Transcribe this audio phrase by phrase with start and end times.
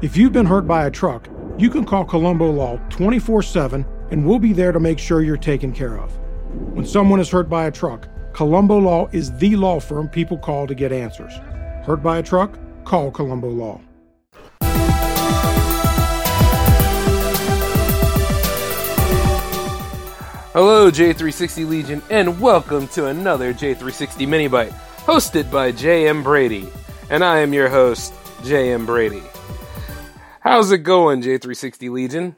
[0.00, 1.28] If you've been hurt by a truck,
[1.58, 5.36] you can call Colombo Law 24 7 and we'll be there to make sure you're
[5.36, 6.16] taken care of.
[6.72, 10.68] When someone is hurt by a truck, Colombo Law is the law firm people call
[10.68, 11.32] to get answers.
[11.84, 12.56] Hurt by a truck?
[12.84, 13.80] Call Colombo Law.
[20.52, 26.68] Hello, J360 Legion, and welcome to another J360 Mini Bite, hosted by JM Brady.
[27.10, 28.12] And I am your host,
[28.42, 29.24] JM Brady.
[30.48, 32.34] How's it going, J360 Legion?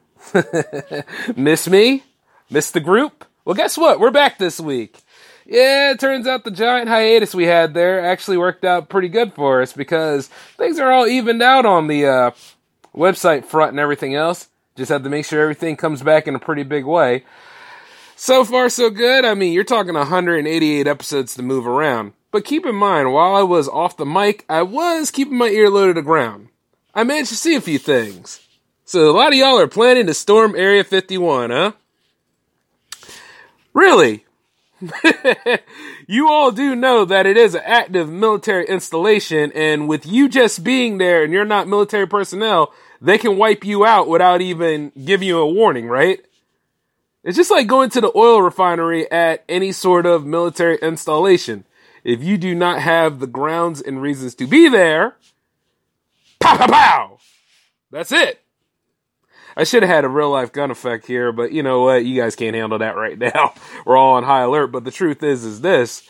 [1.37, 2.03] Miss me?
[2.51, 3.25] Miss the group?
[3.45, 4.01] Well, guess what?
[4.01, 4.99] We're back this week.
[5.47, 9.33] Yeah, it turns out the giant hiatus we had there actually worked out pretty good
[9.35, 10.27] for us because
[10.57, 12.31] things are all evened out on the uh,
[12.97, 14.49] website front and everything else.
[14.75, 17.25] Just have to make sure everything comes back in a pretty big way.
[18.17, 19.25] So far, so good.
[19.25, 22.15] I mean, you're talking 188 episodes to move around.
[22.33, 25.71] But keep in mind, while I was off the mic, I was keeping my ear
[25.71, 26.49] low to the ground.
[26.95, 28.41] I managed to see a few things.
[28.85, 31.73] So a lot of y'all are planning to storm Area 51, huh?
[33.73, 34.25] Really?
[36.09, 40.65] you all do know that it is an active military installation, and with you just
[40.65, 45.29] being there and you're not military personnel, they can wipe you out without even giving
[45.29, 46.21] you a warning, right?
[47.23, 51.65] It's just like going to the oil refinery at any sort of military installation.
[52.03, 55.17] If you do not have the grounds and reasons to be there,
[56.41, 57.19] pow pow pow!
[57.91, 58.41] That's it.
[59.57, 62.05] I should have had a real life gun effect here, but you know what?
[62.05, 63.55] You guys can't handle that right now.
[63.85, 66.09] We're all on high alert, but the truth is, is this.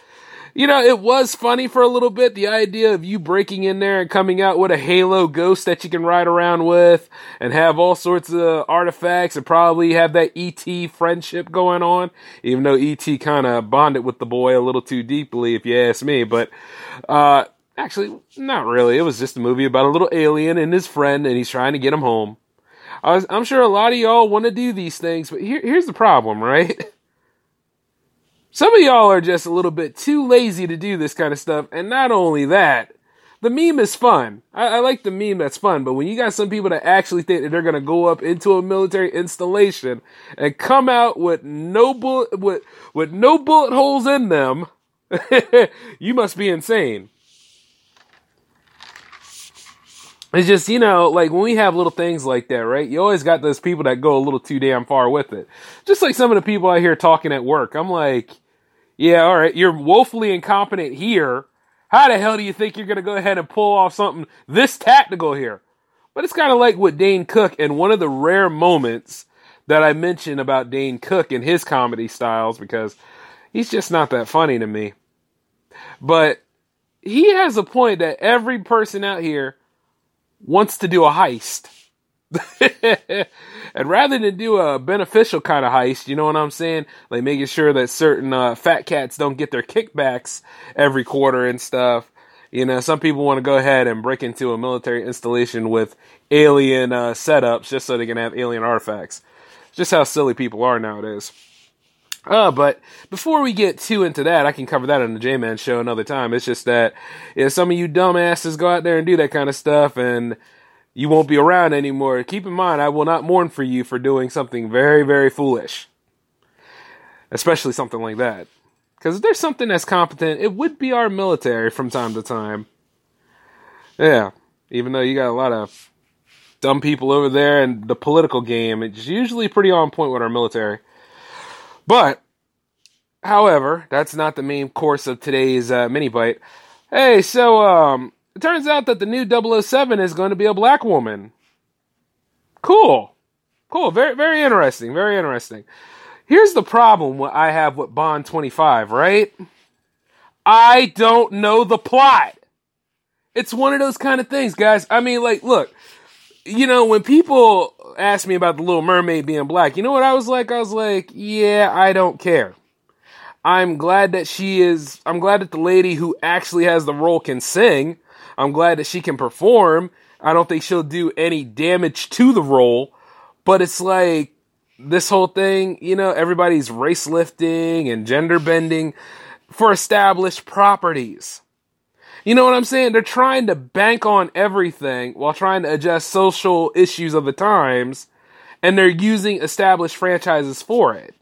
[0.53, 3.79] You know, it was funny for a little bit, the idea of you breaking in
[3.79, 7.09] there and coming out with a Halo ghost that you can ride around with
[7.39, 12.11] and have all sorts of artifacts and probably have that ET friendship going on,
[12.43, 15.79] even though ET kind of bonded with the boy a little too deeply, if you
[15.79, 16.51] ask me, but,
[17.09, 17.45] uh,
[17.85, 18.99] actually, not really.
[18.99, 21.73] It was just a movie about a little alien and his friend and he's trying
[21.73, 22.37] to get him home.
[23.03, 25.87] I am sure a lot of y'all want to do these things, but here, here's
[25.87, 26.79] the problem, right?
[28.53, 31.39] Some of y'all are just a little bit too lazy to do this kind of
[31.39, 32.93] stuff, and not only that,
[33.43, 34.43] the meme is fun.
[34.53, 37.23] I, I, like the meme that's fun, but when you got some people that actually
[37.23, 40.03] think that they're gonna go up into a military installation
[40.37, 42.63] and come out with no bullet with
[42.93, 44.67] with no bullet holes in them,
[45.99, 47.09] you must be insane.
[50.33, 52.89] It's just, you know, like when we have little things like that, right?
[52.89, 55.49] You always got those people that go a little too damn far with it.
[55.87, 57.75] Just like some of the people I hear talking at work.
[57.75, 58.31] I'm like,
[58.97, 61.47] yeah, all right, you're woefully incompetent here.
[61.89, 64.27] How the hell do you think you're going to go ahead and pull off something
[64.47, 65.63] this tactical here?
[66.15, 69.27] But it's kind of like with Dane Cook and one of the rare moments
[69.67, 72.95] that I mentioned about Dane Cook and his comedy styles because
[73.53, 74.93] he's just not that funny to me.
[76.01, 76.43] But
[77.01, 79.57] he has a point that every person out here
[80.41, 81.69] wants to do a heist.
[83.75, 86.87] and rather than do a beneficial kind of heist, you know what I'm saying?
[87.11, 90.43] Like making sure that certain uh, fat cats don't get their kickbacks
[90.77, 92.11] every quarter and stuff.
[92.53, 95.95] You know, some people want to go ahead and break into a military installation with
[96.31, 99.23] alien uh, setups just so they can have alien artifacts.
[99.73, 101.33] Just how silly people are nowadays.
[102.27, 105.37] Uh, but before we get too into that, I can cover that on the J
[105.37, 106.35] Man show another time.
[106.35, 106.95] It's just that
[107.35, 110.37] if some of you dumbasses go out there and do that kind of stuff and
[110.93, 113.99] you won't be around anymore, keep in mind I will not mourn for you for
[113.99, 115.89] doing something very, very foolish.
[117.31, 118.49] Especially something like that.
[118.99, 122.67] Because if there's something that's competent, it would be our military from time to time.
[123.99, 124.33] Yeah.
[124.71, 125.91] Even though you got a lot of
[126.61, 130.29] dumb people over there and the political game, it's usually pretty on point with our
[130.29, 130.81] military.
[131.87, 132.23] But,
[133.23, 136.39] however, that's not the main course of today's uh, mini bite.
[136.91, 139.27] Hey, so um, it turns out that the new
[139.63, 141.33] 007 is going to be a black woman.
[142.63, 143.15] Cool,
[143.71, 145.65] cool, very very interesting, very interesting.
[146.27, 149.33] Here's the problem what I have with Bond 25, right?
[150.45, 152.39] I don't know the plot.
[153.35, 154.87] It's one of those kind of things, guys.
[154.91, 155.73] I mean, like, look,
[156.45, 160.03] you know, when people ask me about the Little Mermaid being black, you know what
[160.03, 160.51] I was like?
[160.51, 162.55] I was like, yeah, I don't care.
[163.45, 167.21] I'm glad that she is, I'm glad that the lady who actually has the role
[167.21, 167.97] can sing.
[168.37, 169.91] I'm glad that she can perform.
[170.21, 172.95] I don't think she'll do any damage to the role,
[173.45, 174.33] but it's like
[174.79, 178.95] this whole thing, you know, everybody's race lifting and gender bending
[179.51, 181.43] for established properties.
[182.25, 182.93] You know what I'm saying?
[182.93, 188.09] They're trying to bank on everything while trying to adjust social issues of the times,
[188.63, 191.15] and they're using established franchises for it.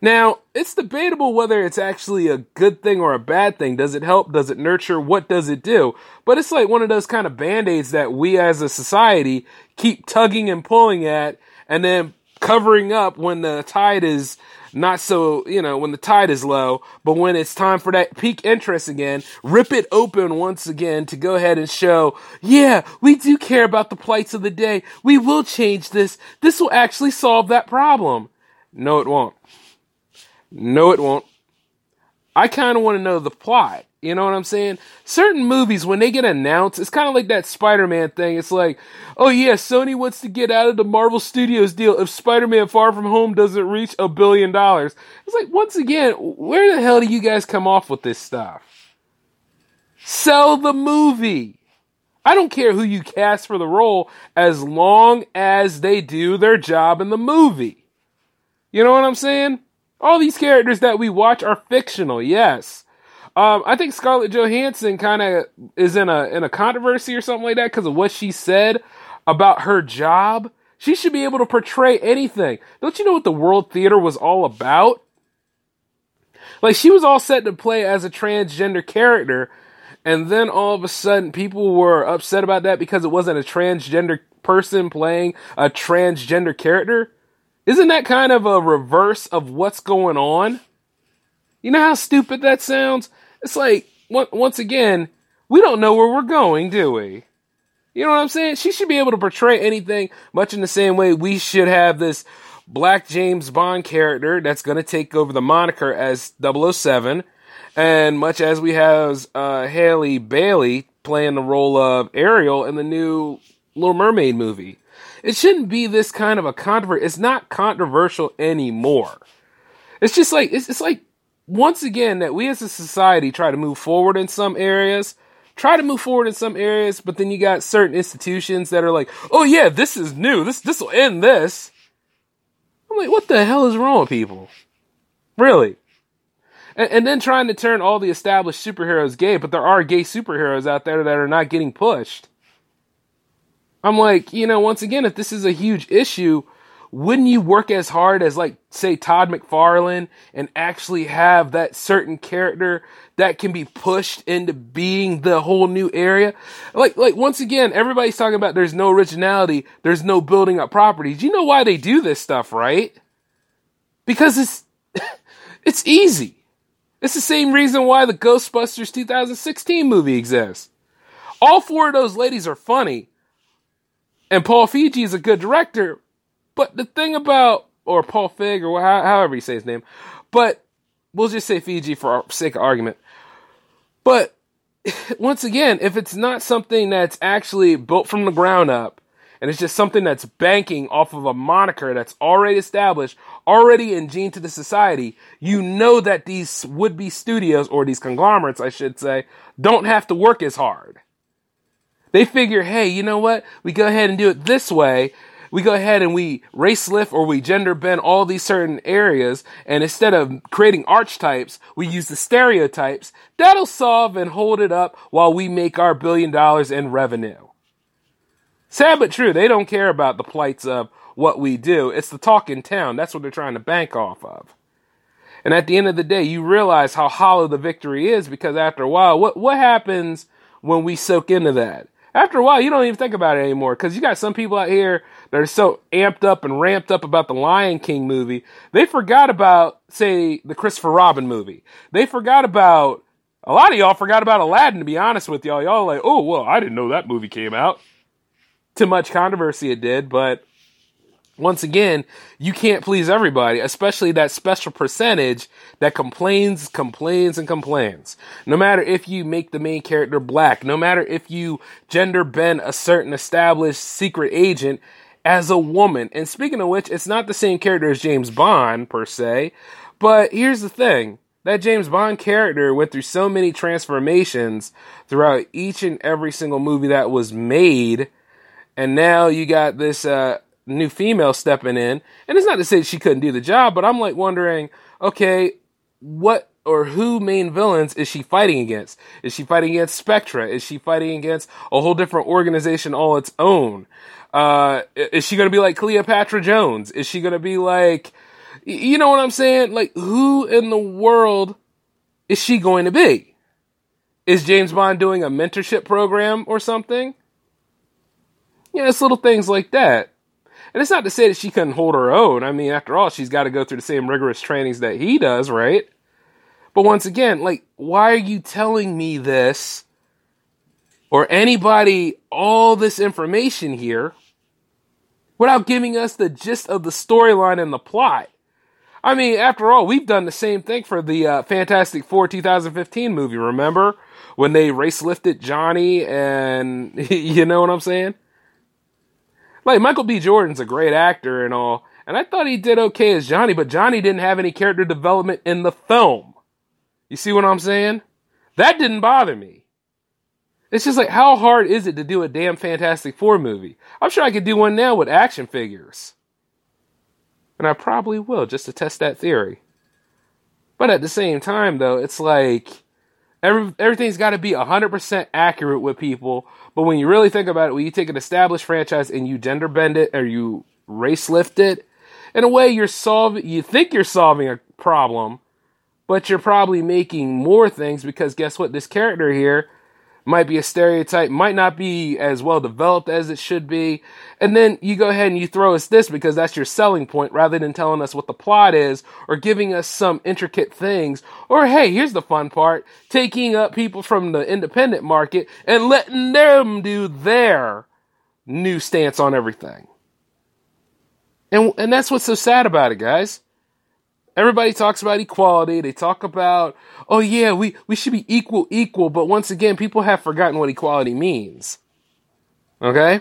[0.00, 3.76] Now, it's debatable whether it's actually a good thing or a bad thing.
[3.76, 4.32] Does it help?
[4.32, 5.00] Does it nurture?
[5.00, 5.94] What does it do?
[6.24, 10.06] But it's like one of those kind of band-aids that we as a society keep
[10.06, 11.38] tugging and pulling at
[11.68, 14.36] and then covering up when the tide is
[14.74, 18.16] not so, you know, when the tide is low, but when it's time for that
[18.16, 23.16] peak interest again, rip it open once again to go ahead and show, yeah, we
[23.16, 24.82] do care about the plights of the day.
[25.02, 26.18] We will change this.
[26.40, 28.28] This will actually solve that problem.
[28.72, 29.34] No, it won't.
[30.50, 31.24] No, it won't.
[32.34, 33.84] I kind of want to know the plot.
[34.02, 34.78] You know what I'm saying?
[35.04, 38.36] Certain movies, when they get announced, it's kind of like that Spider Man thing.
[38.36, 38.80] It's like,
[39.16, 42.66] oh yeah, Sony wants to get out of the Marvel Studios deal if Spider Man
[42.66, 44.96] Far From Home doesn't reach a billion dollars.
[45.24, 48.62] It's like, once again, where the hell do you guys come off with this stuff?
[50.04, 51.60] Sell the movie.
[52.24, 56.56] I don't care who you cast for the role as long as they do their
[56.56, 57.84] job in the movie.
[58.72, 59.60] You know what I'm saying?
[60.00, 62.82] All these characters that we watch are fictional, yes.
[63.34, 65.46] Um, I think Scarlett Johansson kind of
[65.76, 68.82] is in a in a controversy or something like that because of what she said
[69.26, 70.50] about her job.
[70.76, 72.58] She should be able to portray anything.
[72.80, 75.02] Don't you know what the World Theater was all about?
[76.60, 79.50] Like she was all set to play as a transgender character,
[80.04, 83.42] and then all of a sudden people were upset about that because it wasn't a
[83.42, 87.12] transgender person playing a transgender character.
[87.64, 90.60] Isn't that kind of a reverse of what's going on?
[91.62, 93.08] You know how stupid that sounds?
[93.42, 95.08] It's like, once again,
[95.48, 97.24] we don't know where we're going, do we?
[97.94, 98.56] You know what I'm saying?
[98.56, 101.98] She should be able to portray anything much in the same way we should have
[101.98, 102.24] this
[102.66, 107.22] black James Bond character that's going to take over the moniker as 007.
[107.76, 112.82] And much as we have uh, Halle Bailey playing the role of Ariel in the
[112.82, 113.40] new
[113.74, 114.78] Little Mermaid movie.
[115.22, 117.04] It shouldn't be this kind of a controversy.
[117.04, 119.18] It's not controversial anymore.
[120.00, 121.02] It's just like it's, it's like
[121.46, 125.14] once again that we as a society try to move forward in some areas,
[125.56, 128.92] try to move forward in some areas, but then you got certain institutions that are
[128.92, 130.44] like, "Oh yeah, this is new.
[130.44, 131.70] This this will end this."
[132.92, 134.48] I'm like, what the hell is wrong with people?
[135.38, 135.76] Really?
[136.76, 140.02] And, and then trying to turn all the established superheroes gay, but there are gay
[140.02, 142.28] superheroes out there that are not getting pushed.
[143.82, 146.42] I'm like, you know, once again, if this is a huge issue,
[146.92, 152.18] wouldn't you work as hard as like say Todd McFarlane and actually have that certain
[152.18, 152.82] character
[153.16, 156.34] that can be pushed into being the whole new area?
[156.74, 161.22] Like like once again, everybody's talking about there's no originality, there's no building up properties.
[161.22, 162.94] You know why they do this stuff, right?
[164.04, 164.64] Because it's
[165.64, 166.44] it's easy.
[167.00, 170.68] It's the same reason why the Ghostbusters 2016 movie exists.
[171.40, 173.08] All four of those ladies are funny,
[174.30, 176.01] and Paul Feig is a good director.
[176.54, 179.82] But the thing about, or Paul Fig, or however you say his name,
[180.30, 180.64] but
[181.14, 182.96] we'll just say Fiji for our sake of argument.
[184.04, 184.36] But
[185.18, 189.00] once again, if it's not something that's actually built from the ground up,
[189.40, 194.34] and it's just something that's banking off of a moniker that's already established, already engendered
[194.34, 199.00] to the society, you know that these would be studios, or these conglomerates, I should
[199.00, 199.26] say,
[199.60, 201.00] don't have to work as hard.
[202.12, 203.44] They figure, hey, you know what?
[203.64, 205.12] We go ahead and do it this way.
[205.52, 209.44] We go ahead and we race lift or we gender bend all these certain areas.
[209.66, 213.12] And instead of creating archetypes, we use the stereotypes.
[213.36, 217.48] That'll solve and hold it up while we make our billion dollars in revenue.
[218.70, 219.34] Sad but true.
[219.34, 221.90] They don't care about the plights of what we do.
[221.90, 222.96] It's the talk in town.
[222.96, 224.54] That's what they're trying to bank off of.
[225.44, 228.56] And at the end of the day, you realize how hollow the victory is because
[228.56, 230.24] after a while, what, what happens
[230.62, 231.88] when we soak into that?
[232.14, 234.58] after a while, you don't even think about it anymore because you got some people
[234.58, 238.44] out here that are so amped up and ramped up about the Lion King movie,
[238.72, 241.64] they forgot about, say, the Christopher Robin movie.
[241.90, 243.02] They forgot about,
[243.42, 245.62] a lot of y'all forgot about Aladdin, to be honest with y'all.
[245.62, 247.80] Y'all like, oh, well, I didn't know that movie came out.
[248.74, 250.44] Too much controversy it did, but
[251.38, 252.04] once again,
[252.38, 255.48] you can't please everybody, especially that special percentage
[255.78, 258.18] that complains, complains, and complains.
[258.44, 261.58] No matter if you make the main character black, no matter if you
[261.88, 264.78] gender bend a certain established secret agent
[265.24, 266.08] as a woman.
[266.12, 269.52] And speaking of which, it's not the same character as James Bond per se,
[269.98, 271.18] but here's the thing.
[271.44, 274.72] That James Bond character went through so many transformations
[275.08, 278.08] throughout each and every single movie that was made.
[278.76, 282.00] And now you got this, uh, new female stepping in.
[282.28, 285.54] And it's not to say she couldn't do the job, but I'm like wondering, okay,
[286.00, 288.98] what or who main villains is she fighting against?
[289.22, 290.46] Is she fighting against Spectre?
[290.46, 293.86] Is she fighting against a whole different organization all its own?
[294.32, 296.90] Uh, is she going to be like Cleopatra Jones?
[296.90, 298.12] Is she going to be like,
[298.64, 299.72] You know what I'm saying?
[299.72, 301.54] Like, who in the world
[302.28, 303.34] is she going to be?
[304.26, 307.14] Is James Bond doing a mentorship program or something?
[308.72, 310.12] Yeah, it's little things like that.
[310.72, 312.42] And it's not to say that she couldn't hold her own.
[312.42, 315.18] I mean, after all, she's got to go through the same rigorous trainings that he
[315.18, 315.86] does, right?
[316.72, 319.84] But once again, like, why are you telling me this
[321.10, 324.14] or anybody all this information here
[325.42, 328.28] without giving us the gist of the storyline and the plot?
[329.02, 333.12] I mean, after all, we've done the same thing for the uh, Fantastic Four 2015
[333.12, 333.96] movie, remember?
[334.36, 338.14] When they race lifted Johnny and, you know what I'm saying?
[339.64, 340.20] Like Michael B.
[340.20, 343.66] Jordan's a great actor and all, and I thought he did okay as Johnny, but
[343.66, 346.34] Johnny didn't have any character development in the film.
[347.08, 348.02] You see what I'm saying?
[348.54, 349.61] That didn't bother me.
[350.72, 353.76] It's just like, how hard is it to do a damn Fantastic Four movie?
[354.00, 356.14] I'm sure I could do one now with action figures.
[357.58, 359.60] And I probably will just to test that theory.
[360.78, 362.82] But at the same time, though, it's like
[363.42, 367.68] every, everything's got to be 100% accurate with people but when you really think about
[367.68, 371.28] it, when you take an established franchise and you gender bend it or you race
[371.28, 371.86] lift it,
[372.34, 375.40] in a way you're solving, you think you're solving a problem,
[376.06, 378.72] but you're probably making more things because guess what?
[378.72, 379.68] This character here
[380.24, 384.02] might be a stereotype, might not be as well developed as it should be.
[384.40, 387.32] And then you go ahead and you throw us this because that's your selling point
[387.32, 391.22] rather than telling us what the plot is or giving us some intricate things.
[391.48, 396.32] Or hey, here's the fun part, taking up people from the independent market and letting
[396.32, 397.86] them do their
[398.46, 399.88] new stance on everything.
[401.50, 403.40] And, and that's what's so sad about it, guys.
[404.36, 405.80] Everybody talks about equality.
[405.80, 406.76] They talk about,
[407.08, 409.10] oh yeah, we, we should be equal, equal.
[409.10, 411.78] But once again, people have forgotten what equality means.
[412.80, 413.20] Okay?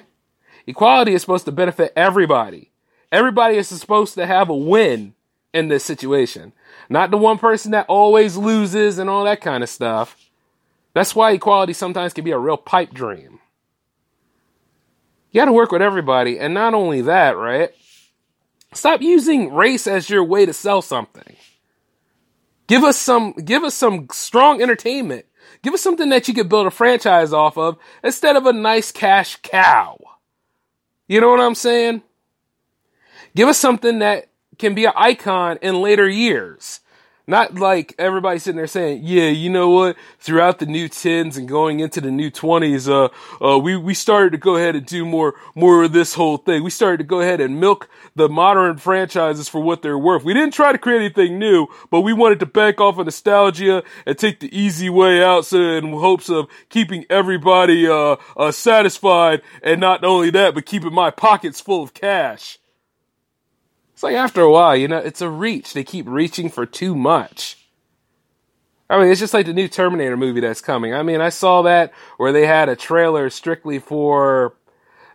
[0.67, 2.71] Equality is supposed to benefit everybody.
[3.11, 5.13] Everybody is supposed to have a win
[5.53, 6.53] in this situation.
[6.89, 10.15] Not the one person that always loses and all that kind of stuff.
[10.93, 13.39] That's why equality sometimes can be a real pipe dream.
[15.31, 16.39] You gotta work with everybody.
[16.39, 17.71] And not only that, right?
[18.73, 21.35] Stop using race as your way to sell something.
[22.67, 25.25] Give us some, give us some strong entertainment.
[25.61, 28.91] Give us something that you could build a franchise off of instead of a nice
[28.91, 29.97] cash cow.
[31.07, 32.01] You know what I'm saying?
[33.35, 36.79] Give us something that can be an icon in later years.
[37.27, 39.95] Not like everybody sitting there saying, yeah, you know what?
[40.19, 43.09] Throughout the new tens and going into the new twenties, uh,
[43.41, 46.63] uh, we, we started to go ahead and do more, more of this whole thing.
[46.63, 50.23] We started to go ahead and milk the modern franchises for what they're worth.
[50.23, 53.83] We didn't try to create anything new, but we wanted to bank off of nostalgia
[54.05, 59.41] and take the easy way out so in hopes of keeping everybody, uh, uh, satisfied.
[59.63, 62.57] And not only that, but keeping my pockets full of cash.
[64.01, 65.73] It's like after a while, you know, it's a reach.
[65.73, 67.55] They keep reaching for too much.
[68.89, 70.91] I mean, it's just like the new Terminator movie that's coming.
[70.91, 74.55] I mean, I saw that where they had a trailer strictly for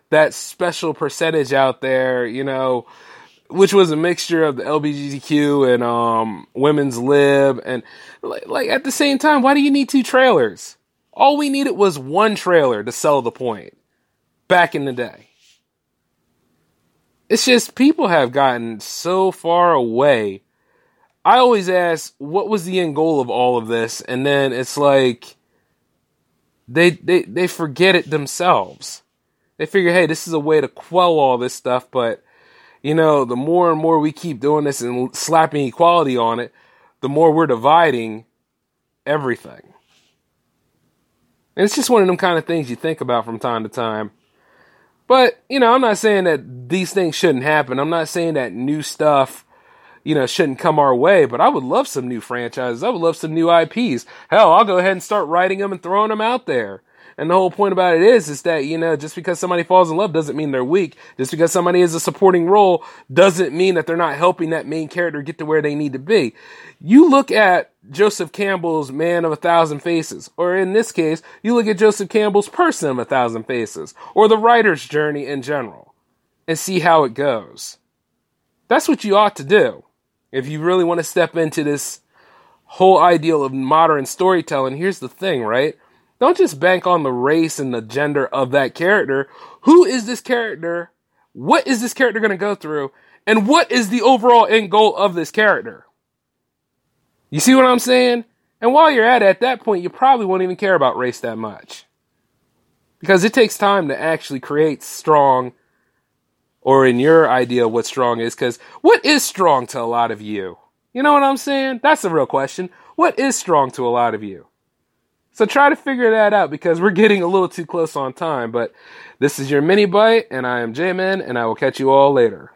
[0.09, 2.87] that special percentage out there, you know,
[3.49, 7.83] which was a mixture of the LGBTQ and um, women's lib, and
[8.21, 10.77] like, like at the same time, why do you need two trailers?
[11.11, 13.77] All we needed was one trailer to sell the point
[14.47, 15.26] back in the day
[17.29, 20.43] it's just people have gotten so far away.
[21.25, 24.01] I always ask, what was the end goal of all of this?
[24.01, 25.35] And then it's like
[26.67, 29.03] they they they forget it themselves.
[29.57, 32.23] They figure, hey, this is a way to quell all this stuff, but
[32.81, 36.53] you know, the more and more we keep doing this and slapping equality on it,
[37.01, 38.25] the more we're dividing
[39.05, 39.73] everything.
[41.55, 43.69] And it's just one of them kind of things you think about from time to
[43.69, 44.11] time.
[45.07, 47.79] But, you know, I'm not saying that these things shouldn't happen.
[47.79, 49.45] I'm not saying that new stuff,
[50.03, 52.83] you know, shouldn't come our way, but I would love some new franchises.
[52.83, 54.05] I would love some new IPs.
[54.29, 56.81] Hell, I'll go ahead and start writing them and throwing them out there.
[57.19, 59.89] And the whole point about it is, is that, you know, just because somebody falls
[59.89, 60.95] in love doesn't mean they're weak.
[61.17, 64.87] Just because somebody is a supporting role doesn't mean that they're not helping that main
[64.87, 66.35] character get to where they need to be.
[66.79, 71.55] You look at Joseph Campbell's Man of a Thousand Faces, or in this case, you
[71.55, 75.95] look at Joseph Campbell's Person of a Thousand Faces, or the writer's journey in general,
[76.47, 77.77] and see how it goes.
[78.67, 79.83] That's what you ought to do.
[80.31, 82.01] If you really want to step into this
[82.65, 85.75] whole ideal of modern storytelling, here's the thing, right?
[86.19, 89.29] Don't just bank on the race and the gender of that character.
[89.61, 90.91] Who is this character?
[91.33, 92.91] What is this character going to go through?
[93.27, 95.85] And what is the overall end goal of this character?
[97.29, 98.25] You see what I'm saying?
[98.61, 101.19] And while you're at it, at that point, you probably won't even care about race
[101.19, 101.85] that much.
[102.99, 105.53] Because it takes time to actually create strong
[106.61, 108.33] or in your idea what strong is.
[108.33, 110.57] Because what is strong to a lot of you?
[110.93, 111.81] You know what I'm saying?
[111.83, 112.71] That's the real question.
[112.95, 114.47] What is strong to a lot of you?
[115.37, 118.49] So try to figure that out because we're getting a little too close on time.
[118.51, 118.73] But
[119.19, 121.91] this is your mini bite, and I am J Man, and I will catch you
[121.91, 122.53] all later.